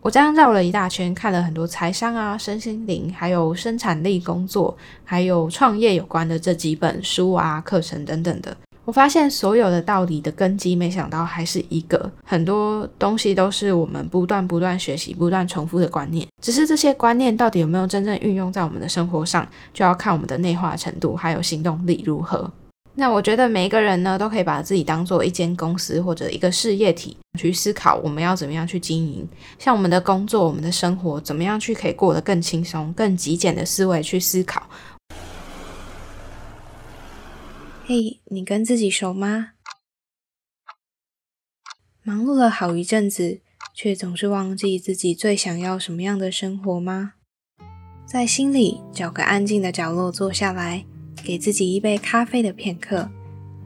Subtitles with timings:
[0.00, 8.56] 我这样绕了一大圈，看了很多财商啊、身心灵，还有生产力工作，还有创业有关的这几本书啊、课程等等的。
[8.84, 16.26] 我发现所有的道理的根基，没想到还是一个，很多东西都是我们不断不断学习、不断重复的观念。
[16.40, 22.50] 只是这些观念到底有没有真正运用在我们的生活上，就要看我们的内化程度，还有行动力如何。
[23.00, 29.24] 那我觉得每一个人呢，都可以把自己当做一间公司或者一个事业体去思考，我们要怎么样去经营。
[29.56, 34.68] 像我们的工作、我们的生活，怎么样去可以过得更轻松、更极简的思维去思考。
[37.86, 39.50] 嘿，你跟自己熟吗？
[42.02, 43.42] 忙碌了好一阵子，
[43.72, 47.12] 却总是忘记自己最想要什么样的生活吗？
[48.04, 50.84] 在心里找个安静的角落坐下来。
[51.28, 53.06] 给自己一杯咖啡的片刻，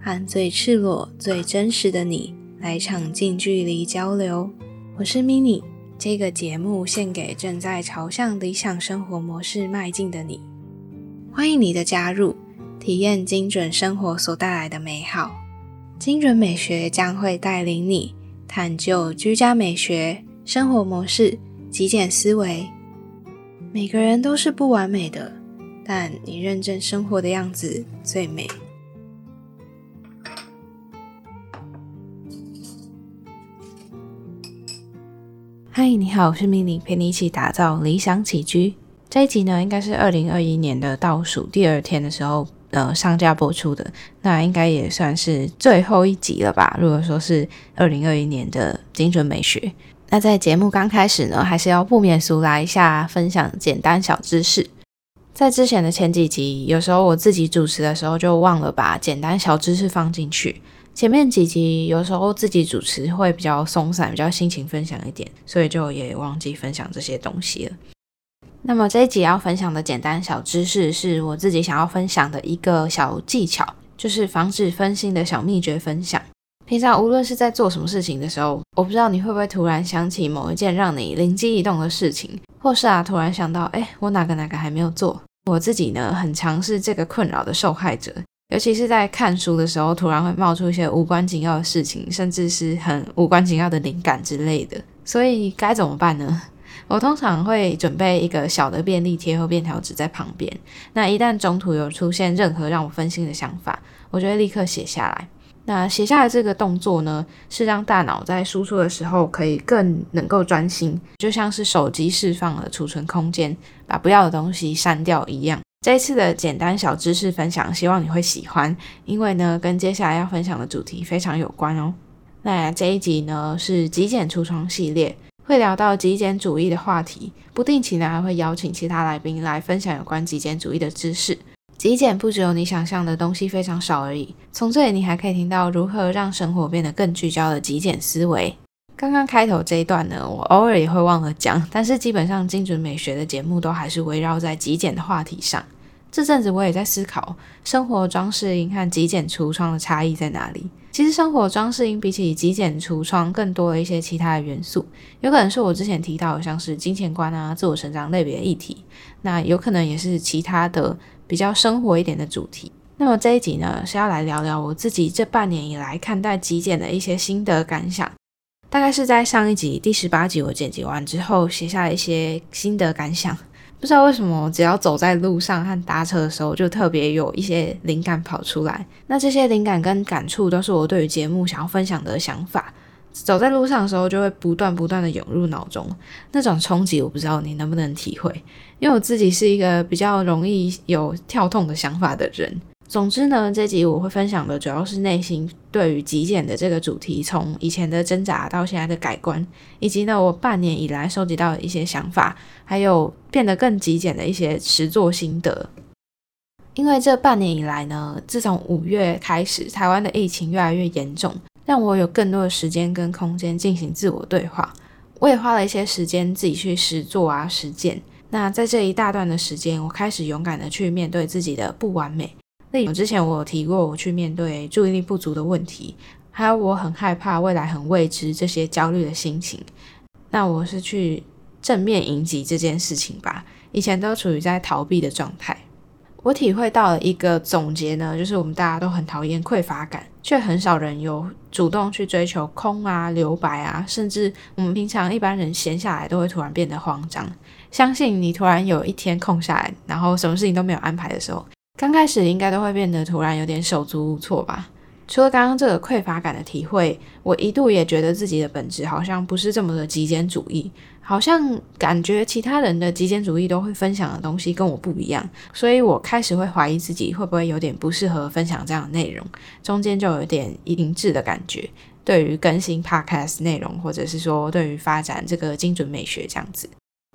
[0.00, 4.50] 和最赤裸、最真实的你来场近距离交流。
[4.98, 5.62] 我是 mini，
[5.96, 10.40] 这个节目献给正在朝向理想生活模式迈进的你。
[11.32, 12.34] 欢迎你的加入，
[12.80, 15.30] 体验精准生活所带来的美好。
[16.00, 18.12] 精准美学将会带领你
[18.48, 21.38] 探究居家美学、生活模式、
[21.70, 22.66] 极简思维。
[23.72, 25.40] 每个人都是不完美的。
[25.94, 28.48] 但你认真生活的样子最美。
[35.70, 38.72] 嗨，你好，我是米妮，陪你一起打造理想起居。
[39.10, 43.92] 这一集呢，应该是二零二一年的倒数第二天的时候，呃，上架播出的。
[44.22, 46.74] 那应该也算是最后一集了吧？
[46.80, 49.70] 如果说是二零二一年的精准美学，
[50.08, 54.66] 那在节目刚开始呢，还是要不免俗来一下，分享简单小知识。
[55.34, 60.60] 在之前的前几集，有时候我自己主持的时候就忘了把简单小知识放进去。
[60.94, 67.72] 前面几集有时候自己主持会比较松散，比较心情分享一点，所以就也忘记分享这些东西了。
[68.60, 73.66] 那么这一集要分享的简单小知识，是我自己想要分享的一个小技巧，
[73.96, 76.20] 就是防止分心的小秘诀分享。
[76.72, 82.40] 平常无论是在做什么事情的时候，我不知道你会不会突然想起某一件让你灵机一动的事情。
[82.58, 85.20] 或是啊，突然想到，哎，我哪个哪个还没有做？
[85.50, 88.10] 我自己呢，很尝试这个困扰的受害者，
[88.48, 94.80] 尤其是在看书的时候，突然会冒出一些无关紧要的事情，甚至是很无关紧要的灵感之类的。
[95.04, 96.40] 所以该怎么办呢？
[96.88, 100.50] 我通常会准备一个小的便利贴或便条纸在旁边。
[100.94, 103.78] 那一旦中途有出现任何让我分心的想法，
[104.10, 105.28] 我就会立刻写下来。
[105.64, 113.56] 那写下的这个动作呢，是让大脑在输出的时候可以更能够专心，就像是手机释放了储存空间，
[113.86, 115.60] 把不要的东西删掉一样。
[115.84, 121.94] 这一次的简单小知识分享，希望你会喜欢，因为呢，跟接下来要分享的主题非常有关哦。
[122.42, 131.38] 那这一集呢是极简橱窗系列，会聊到极简主义的话题，不定期呢还会邀请其他来宾来分享有关极简主义的知识。
[131.82, 134.32] 极简不只有你想象的东西非常少而已。
[134.52, 138.56] 从这里你还可以听到如何让生活变得更聚焦的极简思维。
[138.94, 145.60] 刚刚开头这一段呢，我偶尔也会忘了讲，但是基本上精准美学的节目都还是围绕在极简的话题上。
[146.12, 147.34] 这阵子我也在思考，
[147.64, 150.70] 生活装饰音和极简橱窗的差异在哪里？
[150.92, 154.86] 其实生活装饰音比起极简橱窗更多了一些其他的元素，
[155.20, 158.76] 有可能是我之前提到的，像是金钱观啊、自我成长类别的议题，
[159.22, 160.96] 那有可能也是其他的。
[161.32, 162.70] 比较生活一点的主题。
[162.98, 168.06] 那么这一集呢，是要来聊聊我自己这半年以来看待极简的一些心得感想。
[168.68, 173.34] 大概是在上一集第十八集我剪辑完之后，写下一些心得感想。
[173.80, 178.86] 不知道为什么，只要走在路上和搭车的时候，就特别有一些灵感跑出来。
[179.06, 182.74] 那这些灵感跟感触，都是我对于节目想要分享的想法。
[183.12, 185.88] 走在路上的时候，就会不断不断的涌入脑中，
[186.32, 188.32] 那种冲击，我不知道你能不能体会。
[188.78, 192.60] 因为我自己是一个比较容易有跳痛的想法的人。
[192.88, 199.46] 总之呢，这集我会分享的主要是内心对于极简的这个主题，从以前的挣扎到现在的改观，
[199.78, 205.70] 以及呢我半年以来收集到的一些想法，还有变得更极简的一些实作心得。
[206.74, 211.34] 因为这半年以来呢，自从五月开始，台湾的疫情越来越严重。
[211.64, 214.72] 让我有更多的时间跟空间进行自我对话，
[215.20, 218.00] 我也花了一些时间自己去实做啊实践。
[218.30, 222.34] 那在这一大段的时间，我开始勇敢的去面对自己的不完美。
[222.70, 225.94] 例如之前我有提过，我去面对注意力不足的问题，
[226.30, 229.60] 还有我很害怕未来很未知这些焦虑的心情。
[230.30, 231.22] 那我是去
[231.60, 233.44] 正面迎击这件事情吧。
[233.70, 235.56] 以前都处于在逃避的状态。
[236.22, 240.06] 我体会到了一个总结呢，就是我们大家都很讨厌匮乏感。
[240.22, 247.28] 却很少人有主动去追求空啊、留白啊，甚至我们平常一般人闲下来都会突然变得慌张。
[247.70, 251.44] 相信你突然有一天空下来，然后什么事情都没有安排的时候，
[251.78, 254.68] 刚开始应该都会变得突然有点手足无措吧。
[255.12, 260.70] 除了刚刚这个匮乏感的体会，我一度也觉得自己的本质好像不是这么的极简主义，
[261.02, 269.22] 好像感觉其他人的极简主义都会分享的东西跟我不一样，所以我开始会怀疑自己会不会有点不适合分享这样的内容，
[269.62, 271.68] 中间就有点停滞的感觉。
[272.02, 276.66] 对于更新 podcast 内容，或者是说对于发展这个精准美学这样子，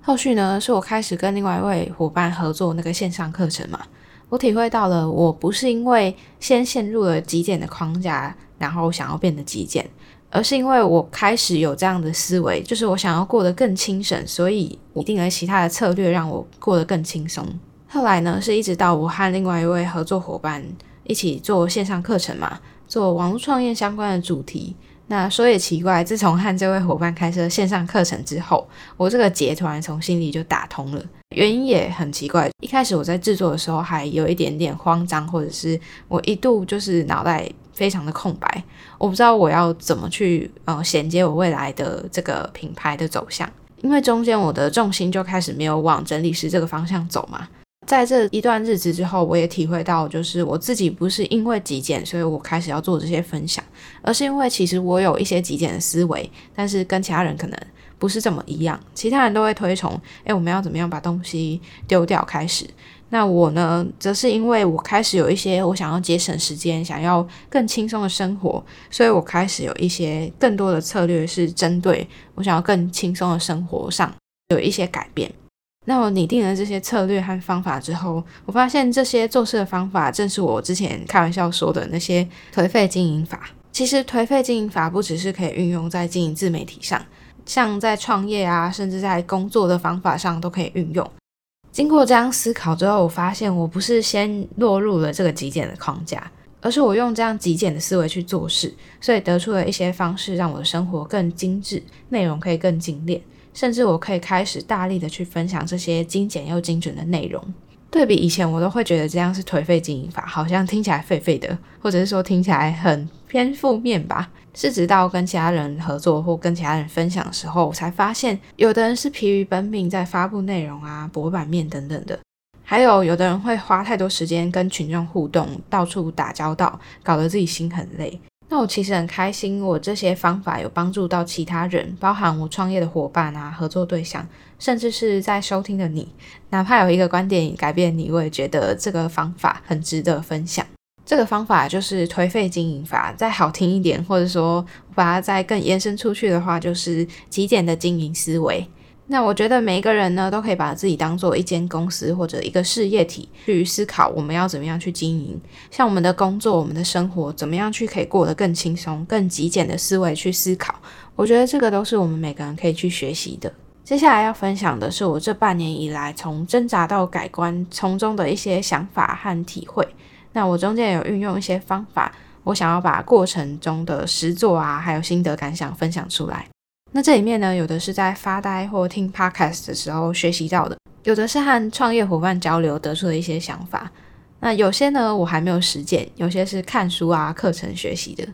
[0.04, 3.88] 后续呢是我开始跟另外一位伙伴合作那个线上课程嘛。
[4.30, 9.90] 我体会到了，我不是因为先陷入了极简的框架，然后想要变得极简，
[10.30, 17.46] 而是因为我开始有这样的思维，就是我想要过得更轻省，所以我定了其他的策略，让我过得更轻松。
[17.88, 20.62] 后来呢，是一直到我和另外一位合作伙伴
[21.06, 24.76] 一起做线上课程嘛，做网络创业相关的主题。
[25.08, 31.02] 那说也奇怪，自从和这位伙伴开设线上课程之后，我这个结突然从心里就打通了。
[31.38, 38.64] 原因也很奇怪，一开始我在制作的时候还有一点点慌张，或者是我一度就是脑袋非常的空白，
[38.98, 43.48] 我不知道我要怎么去呃衔接我未来的这个品牌的走向，
[43.84, 47.48] 因为中间我的重心就开始没有往整理师这个方向走嘛。
[47.86, 53.64] 在这一段日子之后，我也体会到，就是我自己不是因为极简，所以我开始要做这些分享，
[54.02, 57.58] 而是因为其实我有一些极简的思维，但是跟其他人可能
[58.00, 58.80] 不是这么一样。
[58.94, 62.66] 其他人都会推崇，诶，我们要怎么样把东西丢掉开始。
[63.10, 68.62] 那我呢，则是因为我开始有一些我想要节省时间，想要更轻松的生活，
[68.92, 72.06] 所以我开始有一些更多的策略是针对
[72.36, 74.14] 我想要更轻松的生活上
[74.50, 75.32] 有一些改变。
[75.86, 83.50] 那我拟定了这些策略和方法之后，我发现这些做事的方法正是我之前开玩笑说的那些颓废经营法。
[83.72, 87.02] 其实颓废经营法不只是可以运用在经营自媒体上，
[87.48, 91.12] 像在创业啊，甚至在工作的方法上都可以运用。
[91.72, 103.22] 经过这样思考之后，我发现我不是先落入了这个极简的框架，而是我用这样极简的思维去做事，所以得出了一些方式，让我的生活更精致，内容可以更精炼。
[103.54, 107.44] 甚至我可以开始大力的去分享这些精简又精准的内容。
[107.90, 114.30] 对比以前，我都会觉得这样是颓废经营法，好像听起来废废的，或者是说听起来很偏负面吧。
[114.58, 122.20] 是直到跟其他人合作或跟其他人分享的时候，我才发现，有的人是疲于奔命在发布内容啊、博版面等等的，
[122.64, 128.20] 还有有的人会花太多时间跟群众互动，到处打交道，搞得自己心很累。
[128.50, 134.28] 那我其实很开心，我这些方法有帮助到其他人，包含我创业的伙伴啊、合作对象，
[134.58, 136.12] 甚至是在收听的你。
[136.50, 140.66] 哪怕有一个观点改变你，我也觉得这个方法很值得分享。
[141.08, 144.64] 这个方法就是颓废经营法，再好听一点，或者说
[144.94, 148.68] 把它再更延伸出去的话，就是极简的经营思维。
[149.06, 155.40] 那我觉得每一个人呢，都可以把自己当做一间公司或者一个事业体去思考，我们要怎么样去经营。
[155.72, 160.76] 像我们的工作、我们的生活，怎么样去可以过得更轻松、更极简的思维去思考。
[161.16, 163.50] 我觉得这个都是我们每个人可以去学习的。
[163.86, 169.88] 接下来要分享的是我这半年以来从挣扎到改观，从中的一些想法和体会。
[170.34, 172.12] 那我中间有运用一些方法，
[172.44, 176.48] 我想要把过程中的实作啊，还有心得感想分享出来。
[176.92, 183.92] 那这里面呢，有的是在发呆或听 podcast 的时候学习到的，有的是和创业伙伴交流得出的一些想法。
[184.40, 188.26] 那有些呢，我还没有实践，有些是看书啊、课程学习的。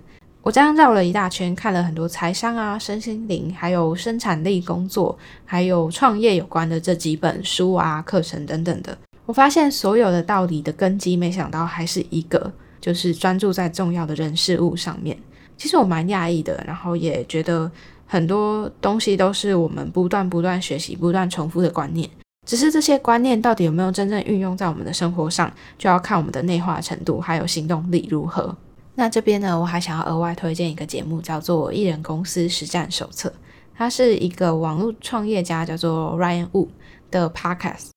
[0.41, 8.97] 我这样绕了一大圈，看了很多财商啊、身心灵，还有生产力工作，还有创业有关的这几本书啊、课程等等的。
[9.25, 12.51] 我发现所有的道理的根基，没想到还是一个，
[12.81, 15.17] 就是专注在重要的人事物上面。
[15.57, 17.71] 其实我蛮讶异的，然后也觉得。
[18.05, 22.07] 很多东西都是我们不断不断学习、不断重复的观念，
[22.45, 28.55] 只是这些观念到底有没有真正运用在我们的生活上，就要看我们的内化程度还有行动力如何。
[28.93, 33.29] 那这边呢，我还想要额外推荐一个节目，叫做《艺人公司实战手册》，
[33.75, 36.67] 它是一个网络创业家叫做 Ryan Wu
[37.09, 37.87] 的 Podcast，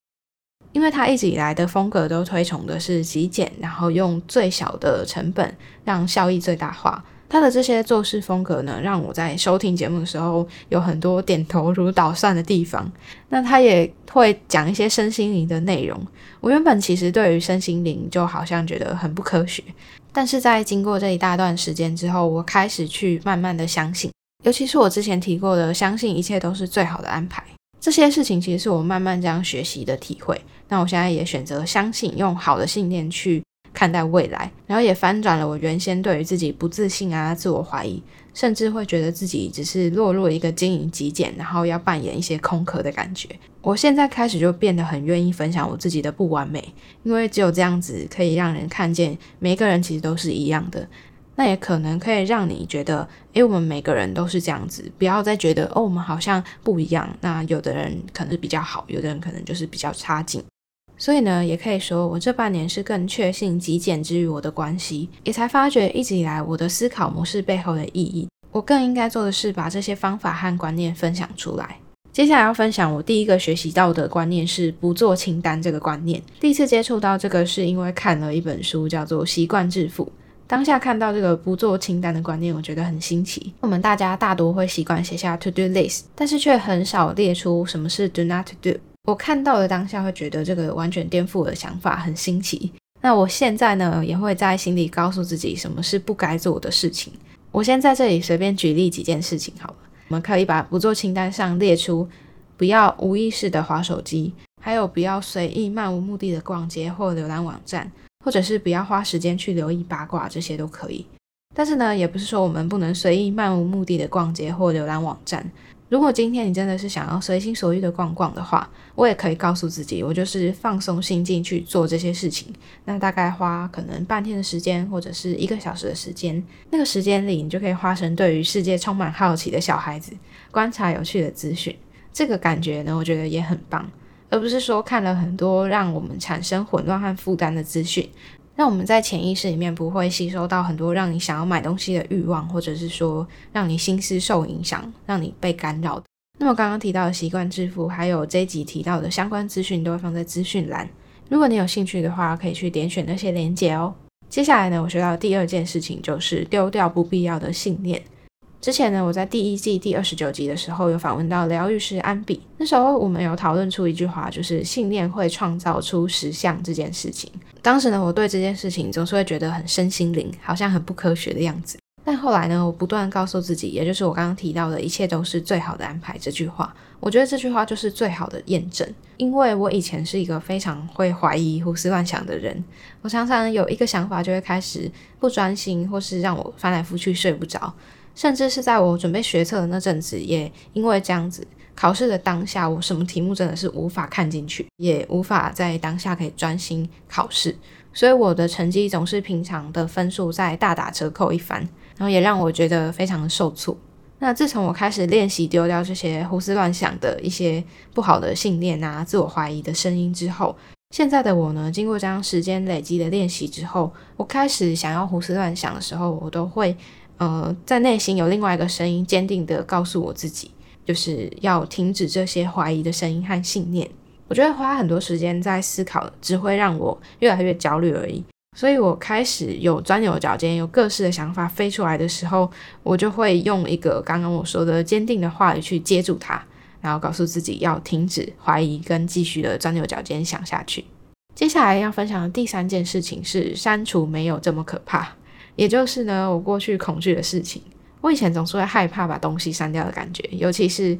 [0.76, 7.02] 因为他一直以来的风格都推崇的是极简，然后用最小的成本让效益最大化。
[7.30, 12.92] 他的这些做事风格呢，让我在收听节目的时候有很多点头如捣蒜的地方。
[13.30, 15.98] 那他也会讲一些身心灵的内容。
[16.42, 19.64] 我原本其实对于身心灵就好像觉得很不科学，
[20.12, 24.12] 但是在经过这一大段时间之后，我开始去慢慢的相信，
[24.44, 27.42] 尤其是我之前提过的，相信一切都是最好的安排。
[27.86, 30.40] 这些事情其实是我慢慢这样学习的体会。
[30.68, 33.40] 那我现在也选择相信，用好的信念去。
[33.72, 38.02] 看待未来，然后也翻转了我原先对于自己不自信啊、自我怀疑，
[38.32, 43.28] 甚至会觉得自己只是落入一个经营极简，然后要扮演一些空壳的感觉。
[43.60, 50.88] 我现在开始就变得很愿意分享我自己的不完美，因为只有这样子可以让人看见每个人其实都是一样的。
[51.36, 57.08] 那也可能可以让你觉得，诶，我们每个人都是这样子，不要再觉得哦，我们好像不一样。
[57.20, 60.42] 那有的人可能是比较好，有的人可能就是比较差劲。
[60.96, 68.26] 所以呢，也可以说我这半年是更确信极简之于我的关系，也才发觉一直以来我的思考模式背后的意义。
[68.50, 71.78] 我更应该做的是把这些方法和观念分享出来。
[72.10, 76.22] 接下来要分享我第一个学习到的观念是不做清单这个观念。
[76.40, 80.06] 第一次接触到这个是因为看了一本书，叫做《习惯致富》。
[80.46, 83.52] 当下看到这个不做清单的观念，我觉得很新奇。
[83.60, 88.70] 我们大家大多会习惯写下 to do list，但是却很少列出什么是 do not do。
[89.04, 92.72] 我看到的当下会觉得这个完全颠覆我的想法，很新奇。
[93.00, 97.12] 那我现在呢，也会在心里告诉自己什么是不该做的事情。
[97.50, 99.76] 我先在这里随便举例几件事情好了。
[100.08, 102.08] 我们可以把不做清单上列出：
[102.56, 107.90] 不要无意识的划手机，还有不要随意漫无目的的逛街或浏览网站。
[108.26, 111.06] 或者是不要花时间去留意八卦，这些都可以。
[111.54, 115.48] 但是呢，也不是说我们不能随意漫无目的的逛街或浏览网站。
[115.88, 122.52] 如果今天你真的是想要随心所欲的逛逛的话，我也可以告诉自己，我就是放松心境去做这些事情。
[122.84, 126.42] 那大概花可能半天的时间，或者是一个小时的时间。
[126.72, 130.12] 那个时间里，你就可以化成对于世界充满好奇的小孩子，
[130.50, 131.72] 观察有趣的资讯。
[132.12, 133.88] 这个感觉呢，我觉得也很棒。
[134.28, 138.08] 而不是说看了很多让我们产生混乱和负担的资讯，
[138.54, 146.04] 让我们在潜意识里面不会吸收到很多让你想要买东西的欲望，或者是说让你心思受影响，让你被干扰的。
[146.38, 150.88] 那么刚刚提到的习惯致富，还有这一集提到的相关资讯，都会放在资讯栏。
[151.28, 153.94] 如果你有兴趣的话，可以去点选那些连结哦。
[154.28, 158.02] 接下来呢，我学到的第二件事情就是丢掉不必要的信念。
[158.60, 167.30] 之前呢，我在第一季第二十九集的时候有访问到疗愈师安比，那时候我们有讨论出一句话，就是信念会创造出实相这件事情。
[167.62, 171.78] 当时呢，我对这件事情总是会觉得很身心灵，好像很不科学的样子。
[172.04, 178.88] 但后来呢，我不断告诉自己，也就是我刚刚提到的一切都是最好的安排这句话，我觉得这句话就是最好的验证。
[179.16, 182.62] 因为我以前是一个非常会怀疑、胡思乱想的人，
[183.02, 187.74] 我常常有一个想法就会开始不专心，或是让我翻来覆去睡不着。
[188.16, 197.54] 甚至是在我准备学测的那阵子，也因为这样子，考试的当下，我什么题目真的是无法看进去，也无法在当下可以专心考试，
[197.92, 201.60] 所以我的成绩总是平常的分数在大打折扣一番，
[201.96, 203.76] 然后也让我觉得非常的受挫。
[204.18, 210.56] 那自从我开始练习丢掉这些胡思乱想的一些不好的信念啊、自我怀疑的声音之后，
[210.92, 216.74] 现在的我呢，经过这样时间累积的练习之后，我开始想要胡思乱想的时候，我都会。
[217.18, 220.50] 呃，在内心有另外一个声音，坚定的告诉我自己，
[220.84, 223.88] 就是要停止这些怀疑的声音和信念。
[224.28, 228.22] 我觉得花很多时间在思考，只会让我越来越焦虑而已。
[228.56, 232.50] 所以我开始有钻牛角尖，有各式的想法飞出来的时候，
[232.82, 236.42] 我就会用一个刚刚我说的坚定的话语去接住它，
[236.80, 240.84] 然后告诉自己要停止怀疑，跟继续的钻牛角尖想下去。
[241.34, 245.14] 接下来要分享的第三件事情是，删除没有这么可怕。
[245.56, 247.60] 也就是呢，我过去恐惧的事情，
[248.00, 250.96] 我以前总是会害怕把东西删掉的感觉，尤其是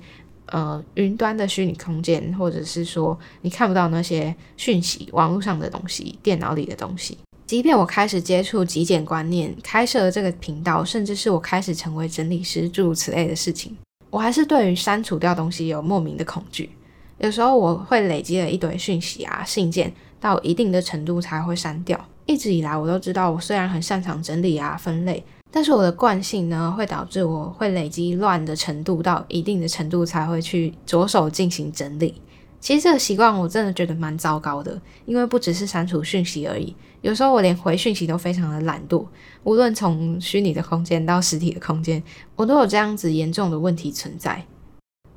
[0.47, 7.17] 呃云端的虚拟空间，或者是说你看不到那些讯息，网络上的东西，电脑里的东西。
[7.47, 13.77] 即便我开始接触极简观念，开设了这个频道，甚至是我开始成为整理师，诸如此类的事情，
[14.11, 16.71] 我还是对于删除掉东西有莫名的恐惧。
[17.19, 22.05] 有时候我会累积了一堆讯息啊、信件，到一定的程度才会删掉。
[22.27, 32.21] 一直以来，我都知道，我虽然很擅长整理啊、分类，但是我的惯性呢，会导致我会累积乱的程度到一定的程度才会去着手进行整理。
[32.59, 39.07] 其实这个习惯我真的觉得蛮糟糕的，因为不只是删除讯息而已，有时候我连回讯息都非常的懒惰。
[39.45, 42.03] 无论从虚拟的空间到实体的空间，
[42.35, 44.45] 我都有这样子严重的问题存在。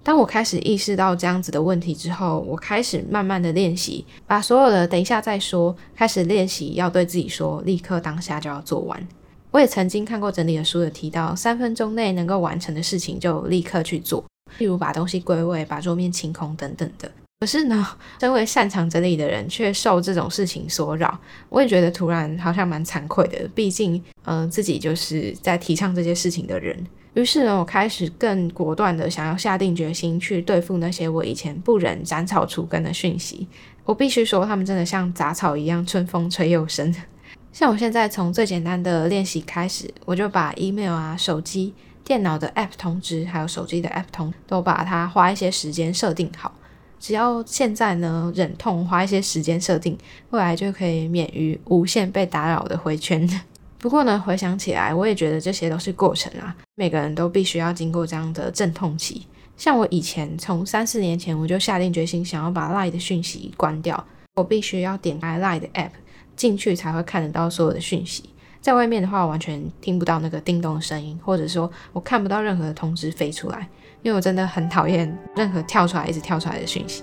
[0.02, 9.08] 当我开始意识到这样子的问题之后，我开始慢慢的练习，把所有的等一下再说，开始练习要对自己说，立刻当下就要做完。
[9.52, 14.24] 我也曾经看过整理的书，有提到三分钟内能够完成的事情就立刻去做，
[14.58, 17.12] 例如把东西归位、把桌面清空等等的。
[17.42, 17.88] 可是呢，
[18.20, 23.48] 身为擅长整理的人却受这种事情所扰，我也觉得突然好像蛮惭愧的。
[23.54, 26.86] 毕竟，嗯，自己就是在提倡这些事情的人。
[27.16, 33.48] 于是呢，我开始更果断的想要下定决心去对付那些我以前不忍斩草除根的讯息。
[33.84, 36.94] 我必须说，他们真的像杂草一样，春风吹又生。
[37.52, 41.74] 像我现在从最简单的练习开始，我就把 email 啊、手机、
[42.04, 46.54] 电脑的 app 通知，还有手机的 app 通，都把它花一些时间设定好。
[47.00, 49.98] 只要现在呢忍痛花一些时间设定，
[50.30, 53.28] 未来就可以免于无限被打扰的回圈。
[53.82, 59.26] 不过呢，回想起来，我也觉得这些都是过程啊，每个人都必须要经过这样的阵痛期。
[59.56, 64.06] 像我以前从三四年前我就下定决心想要把 Line 的讯息关掉，
[64.36, 65.92] 我必须要点开 Line 的 App
[66.36, 68.30] 进去才会看得到所有的讯息。
[68.60, 73.70] 在外面的话，完全听不到那个叮咚的声音，或者说我看不到任何的通知飞出来，
[74.02, 77.02] 因为我真的很讨厌任何跳出来一直跳出来的讯息。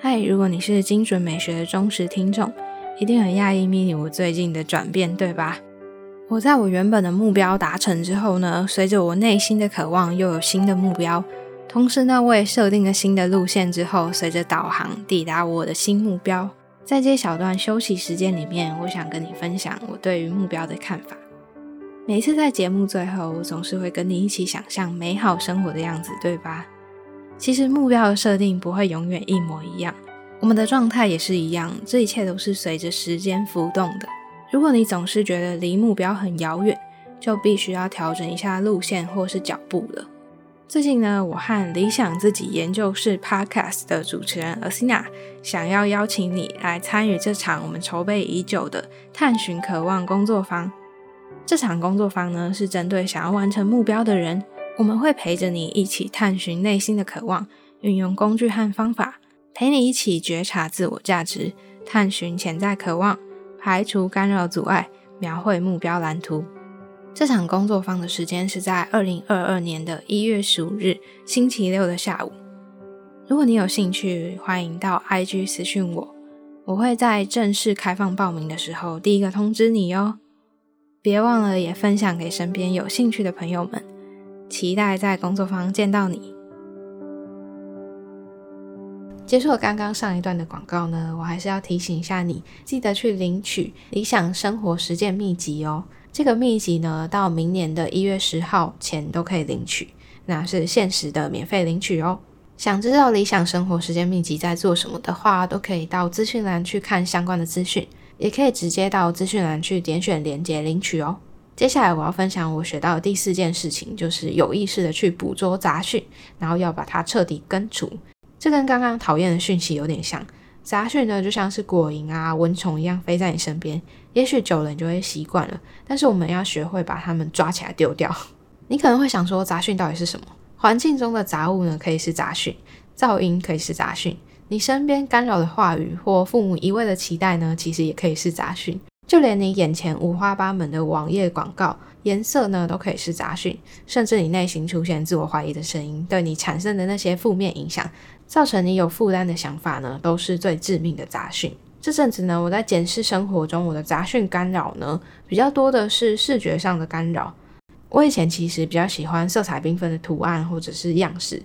[0.00, 2.50] 嗨，如果你是精准美学的忠实听众，
[2.98, 5.58] 一定很讶异 mini 我最近的转变，对吧？
[6.28, 11.22] 我在我原本的目标达成之后呢，随着我内心的渴望，又有新的目标。
[11.68, 16.48] 同时呢，我也设定了新的路线之后，随着导航抵达我的新目标。
[16.84, 21.16] 在这小段休息时间里面，我想跟你分享我对于目标的看法。
[22.06, 26.66] 每次在节目最后，我总是会跟你一起想象美好生活的样子，对吧？
[27.36, 29.92] 其实目标的设定不会永远一模一样，
[30.38, 34.08] 我们的状态也是一样，这一切都是随着时间浮动的。
[34.52, 36.78] 如果你总是觉得离目标很遥远，
[37.18, 40.06] 就必须要调整一下路线或是脚步了。
[40.68, 45.04] 最近呢，我和理想自己研究室 Podcast 的主持人 Asina
[45.42, 50.70] 想要邀请你来参与这场我们筹备已久的探寻渴望工作坊。
[51.46, 54.44] 这场工作坊呢，是针对想要完成目标的人，
[54.76, 57.46] 我们会陪着你一起探寻内心的渴望，
[57.80, 59.20] 运用工具和方法，
[59.58, 61.50] 陪你一起觉察自我价值，
[61.86, 63.18] 探寻潜在渴望。
[63.58, 66.44] 排除干扰阻碍，描绘目标蓝图。
[67.14, 72.30] 这场工作坊的时间是在二零二二年的一月十五日星期六的下午。
[73.26, 76.14] 如果你有兴趣，欢迎到 IG 私讯我，
[76.66, 80.18] 我会在正式开放报名的时候第一个通知你哟。
[81.00, 83.82] 别忘了也分享给身边有兴趣的朋友们，
[84.50, 86.35] 期待在工作坊见到你。
[89.26, 95.82] 结束了刚刚上一段的广告呢，我还是要提醒一下你，记得去领取理想生活实践秘籍哦。
[96.12, 99.88] 这个秘籍呢，到明年的一月十号前都可以领取，
[100.26, 102.20] 那是限时的免费领取哦。
[102.56, 107.84] 想知道理想生活实践秘籍在做什么的话，都可以到资讯栏去看相关的资讯，
[108.18, 111.16] 也可以直接到资讯栏去点选连接领取哦。
[111.56, 116.02] 接下来我要分享我学到的第四件事情，就是有意识的去捕捉杂讯，
[116.38, 117.90] 然后要把它彻底根除。
[118.38, 120.24] 这跟刚刚讨厌的讯息有点像，
[120.62, 123.80] 杂讯呢就像是果蝇啊、蚊虫一样飞在你身边，
[124.12, 125.60] 也许久了你就会习惯了。
[125.86, 128.14] 但是我们要学会把它们抓起来丢掉。
[128.68, 130.26] 你可能会想说，杂讯到底是什么？
[130.56, 132.52] 环境中的杂物呢，可以是杂讯；
[132.96, 134.14] 噪音可以是杂讯；
[134.48, 138.80] 你身边干扰的话语或父母一味的期待呢，其实也可以是杂讯。
[139.06, 143.56] 就连你眼前五花八门的网页广告颜色呢，都可以是杂讯。
[143.86, 147.88] 甚至你内心出现自我怀疑的声音，对你产生的那些负面影响。
[148.26, 151.54] 造成你有负担的想法呢，都是最致命的杂讯。
[151.80, 157.32] 这阵子呢，我在检视生活中我的杂讯干扰呢，比较多的是视觉上的干扰。
[157.88, 161.40] 我以前其实比较喜欢色彩缤纷的图案或者是样式。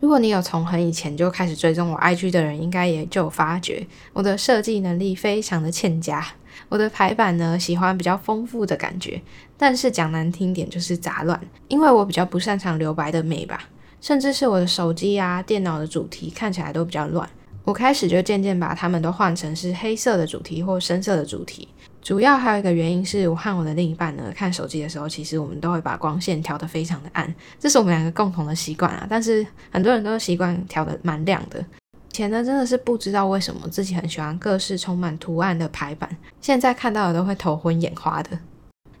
[0.00, 6.26] 如果你有从很以前就开始追踪我 IG 的人，应该也就发觉我的设计能力非常的欠佳。
[6.70, 9.20] 我的排版呢，喜欢比较丰富的感觉，
[9.58, 13.68] 但是讲难听点就是杂乱，因为我比较不擅长留白的美吧。
[14.00, 17.28] 甚至是我的手机啊、电脑的主题看起来都比较乱。
[17.64, 21.66] 我开始就渐渐把它们都换成是黑色的主题或深色的主题。
[22.00, 29.04] 主要还有一个原因是我和我的另一半呢，看手机的时候，其实我们都会把光线调得非常的暗，这是我们两个共同的习惯啊。
[29.10, 31.58] 但是很多人都习惯调得蛮亮的。
[31.58, 36.08] 以前呢，真的是不知道为什么自己很喜欢各式充满图案的排版，
[36.40, 38.38] 现在看到的都会头昏眼花的。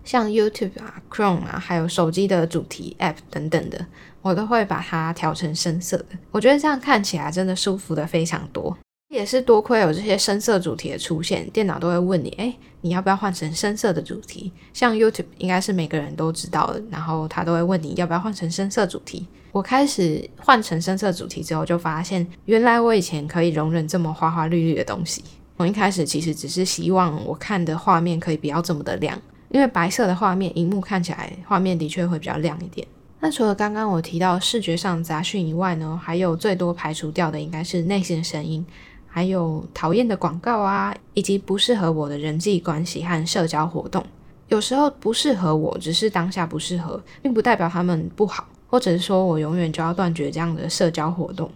[0.06, 3.84] 像 YouTube 啊、Chrome 啊，还有手机的主题 App 等等的，
[4.22, 6.06] 我都会把它调成深色的。
[6.30, 8.74] 我觉得这样看起来真的舒服的非常多。
[9.08, 14.52] 也是多亏有这些深色主题的出现，电脑都会问你：哎，你要不要换成深色的主题？
[14.72, 19.26] 像 YouTube 应该是每个人都知道的，然后他都会问你要不要换成深色主题。
[19.52, 25.24] 我开始换成深色主题之后，就发现原来我以前可以容忍这么花花绿绿的东西。
[25.56, 29.18] 我一开始其实只是希望我看的画面可以不要这么的亮。
[29.48, 32.86] 因为白色的画面，荧幕看起来画面的确会比较亮一点。
[33.20, 38.64] 那除了刚刚我提到视觉上杂讯以外呢，还有最多排除掉的应该是内心的声音，
[39.08, 44.04] 还有讨厌的广告啊，以及不适合我的人际关系和社交活动。
[44.48, 51.50] 有时候不适合我，只是当下不适合，并不代表他们不好，或者是说我永远就要断绝这样的社交活动。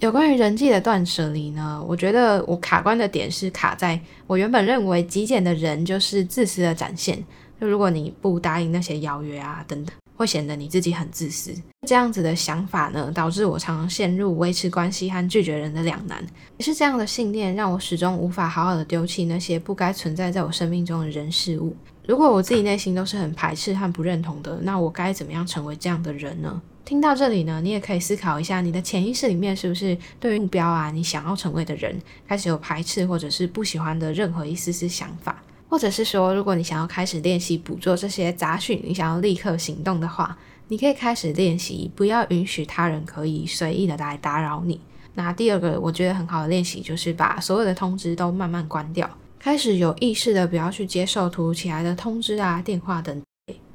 [0.00, 7.24] 有关于人际的断舍离呢，我觉得我卡关的点是卡在我原本认为极简的人就是自私的展现。
[7.60, 11.52] 就如果你不答应那些邀约啊等等，会显得你自己很自私。
[11.88, 16.24] 这样子的想法呢，导致我常常陷入维持关系和拒绝人的两难。
[16.58, 21.76] 也是这样的信念，让我始终无法好好的丢弃那些不该存在在我生命中的人事物。
[22.06, 26.62] 如果我自己内心都是很排斥和不认同的，那我该怎么样成为这样的人呢？
[26.88, 40.34] 听到这里呢，你也可以思考一下，你的潜意识里面是不是对于目标啊，你想要成为的人，开始有排斥或者是不喜欢的任何一丝丝想法，或者是说，如果你想要开始练习捕捉这些杂讯，你想要立刻行动的话，
[40.68, 44.80] 你可以开始练习，不要允许他人可以随意的来打扰你。
[45.12, 53.22] 那第二个我觉得很好的练习，就是把所有的通知都慢慢关掉，开始有意识的不要去接受突如其来的通知啊、电话等。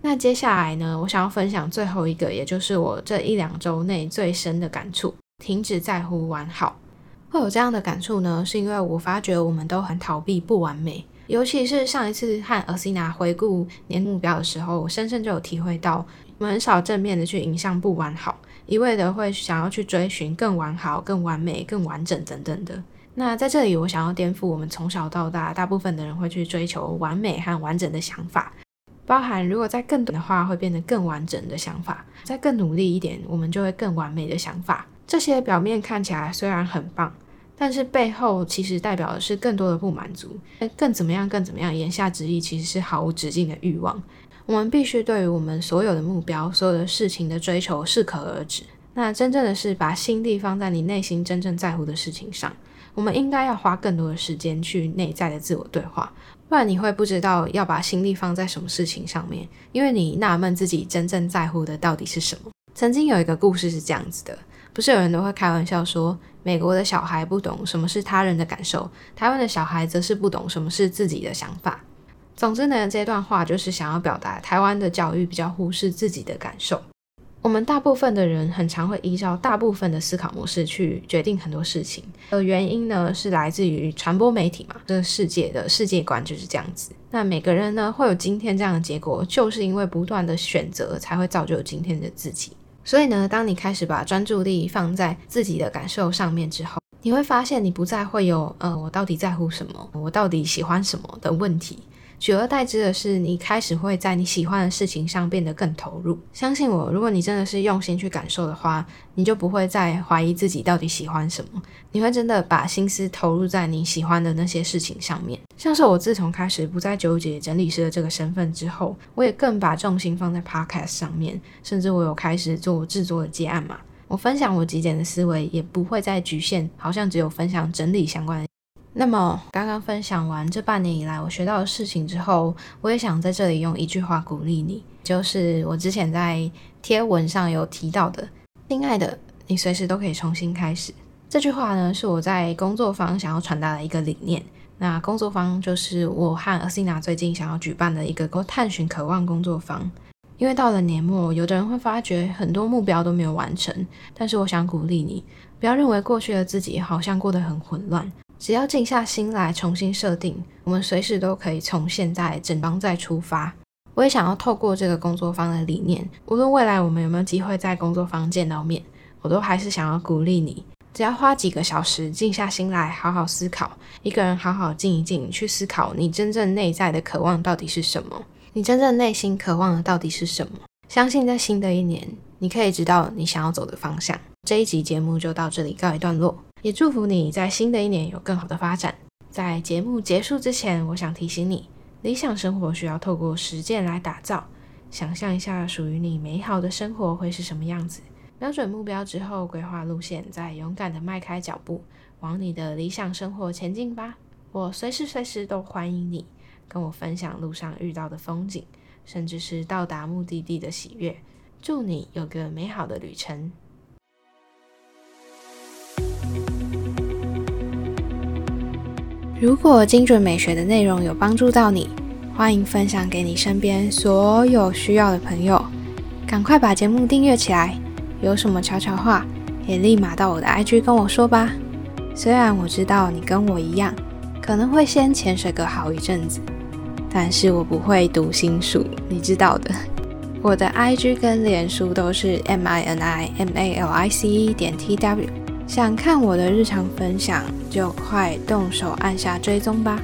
[0.05, 6.77] 那接下来呢，我想要分享最后一个，也就是我这一两周内最深的感触：停止在乎完好。
[7.29, 16.05] 会有这样的感触呢，是因为我发觉我们都很逃避不完美，尤其是上一次和阿西娜回顾年目标的时候，我深深就有体会到，
[16.37, 22.83] 我们很少正面的去迎向不完好，一味的会想要去追寻更完好、更完美、更完整等等的。
[23.15, 28.51] 那在这里，我想要颠覆我们从小到大大部分的人会去追求完美和完整的想法。
[29.05, 34.85] 包含如果再更短的话，会变得更完整的想法；再更努力一点，我们就会更完美的想法。
[35.05, 37.13] 这些表面看起来虽然很棒，
[37.57, 40.39] 但是背后其实代表的是更多的不满足。
[40.77, 41.27] 更怎么样？
[41.27, 41.75] 更怎么样？
[41.75, 44.01] 言下之意其实是毫无止境的欲望。
[44.45, 48.63] 我们必须对于我们所有的目标、所有的事情的追求适可而止。
[48.93, 52.51] 那真正的是把心力放在你内心真正在乎的事情上。
[52.93, 56.11] 我们应该要花更多的时间去内在的自我对话。
[56.53, 62.51] 不然你会不知道要把心力放在什么事情上面，因为你纳闷自己真正在乎的到底是什么。
[62.75, 64.37] 曾经有一个故事是这样子的，
[64.71, 71.83] 不是有人都会开玩笑说，美国的小孩不懂什么是他人的感受，台湾的小孩则是不懂什么是自己的想法。
[72.35, 76.79] 总之呢，这段话就是想要表达台湾的教育比较忽视自己的感受。
[77.43, 86.91] 我们大部分的人很常会依照大部分的思考模式去决定很多事情，而原因呢是来自于传播媒体嘛，这个世界的世界观就是这样子。
[87.11, 92.53] 那每个人呢会有今天这样的结果，就是因为不断的选择才会造就今天的自己。
[92.85, 101.79] 所以呢，当你开始把专注力放在自己的感受上面之后，你会发现你不再会有呃我到底在乎什么，我到底喜欢什么的问题。
[102.23, 106.17] 取而代之的是，你开始会在你喜欢的事情上变得更投入。
[106.31, 111.61] 相信我，如果你真的是用心去感受的话，你就不会再怀疑自己到底喜欢什么。
[111.91, 115.37] 你会真的把心思投入在你喜欢的那些事情上面。
[115.57, 123.77] 像是我自从开始不再纠结整理师的这个身份之后，我也更把重心放在 podcast 上面，甚至我有开始做制作的接案嘛。
[124.07, 128.47] 我分享我极简的思维，也不会再局限，好像只有分享整理相关的。
[128.95, 136.49] 那么，刚刚分享完这半年以来我学到的事情之后，我也想在这里用一句话鼓励你，就是我之前在
[136.81, 138.27] 贴文上有提到的
[138.69, 140.93] ：“亲爱的，你随时都可以重新开始。”
[141.27, 144.43] 这句话呢，是我在工作坊想要传达的一个理念。
[144.77, 149.89] 那工作坊就是我和阿西娜最近想要举办的一个探寻渴望工作坊。
[150.37, 153.73] 因为到了年末，有的人会发觉很多目标都没有完成，
[154.13, 155.23] 但是我想鼓励你，
[155.59, 158.11] 不要认为过去的自己好像过得很混乱。
[158.43, 163.53] 只要静下心来重新设定，我们随时都可以从现在整装再出发。
[163.93, 168.83] 我也想要透过这个工作坊的理念，无论未来我们有没有机会在工作坊见到面，
[169.21, 170.61] 我都还是想要鼓励你。
[170.93, 180.51] 只要花几个小时静下心来，好好思考，一个人好好静一静，去思考你真正内在的渴望到底是什么，你真正内心渴望的到底是什么。
[180.89, 182.05] 相信在新的一年，
[182.39, 184.19] 你可以知道你想要走的方向。
[184.45, 186.37] 这一集节目就到这里告一段落。
[186.63, 188.95] 也祝福你在新的一年有更好的发展。
[189.29, 191.67] 在节目结束之前，我想提醒你，
[192.01, 194.47] 理想生活需要透过实践来打造。
[194.89, 198.01] 想象一下属于你美好的生活会是什么样子？
[198.39, 201.83] 瞄准目标之后，规划路线，再勇敢的迈开脚步，
[202.21, 204.15] 往你的理想生活前进吧。
[204.53, 206.25] 我随时随地都欢迎你，
[206.69, 208.63] 跟我分享路上遇到的风景，
[209.03, 211.13] 甚至是到达目的地的喜悦。
[211.61, 213.51] 祝你有个美好的旅程。
[219.43, 221.89] 如果精准美学的内容有帮助到你，
[222.33, 225.61] 欢迎分享给你身边所有需要的朋友。
[226.25, 227.77] 赶快把节目订阅起来，
[228.21, 229.25] 有什么悄悄话
[229.67, 231.51] 也立马到我的 IG 跟我说吧。
[232.15, 233.93] 虽然我知道你跟我一样，
[234.41, 236.39] 可能会先潜水个好一阵子，
[237.11, 239.75] 但是我不会读心术，你知道的。
[240.41, 245.42] 我的 IG 跟脸书都是 M I N I M A L I C E 点 T W。
[245.67, 249.99] 想看我的日常分享，就快动手按下追踪吧。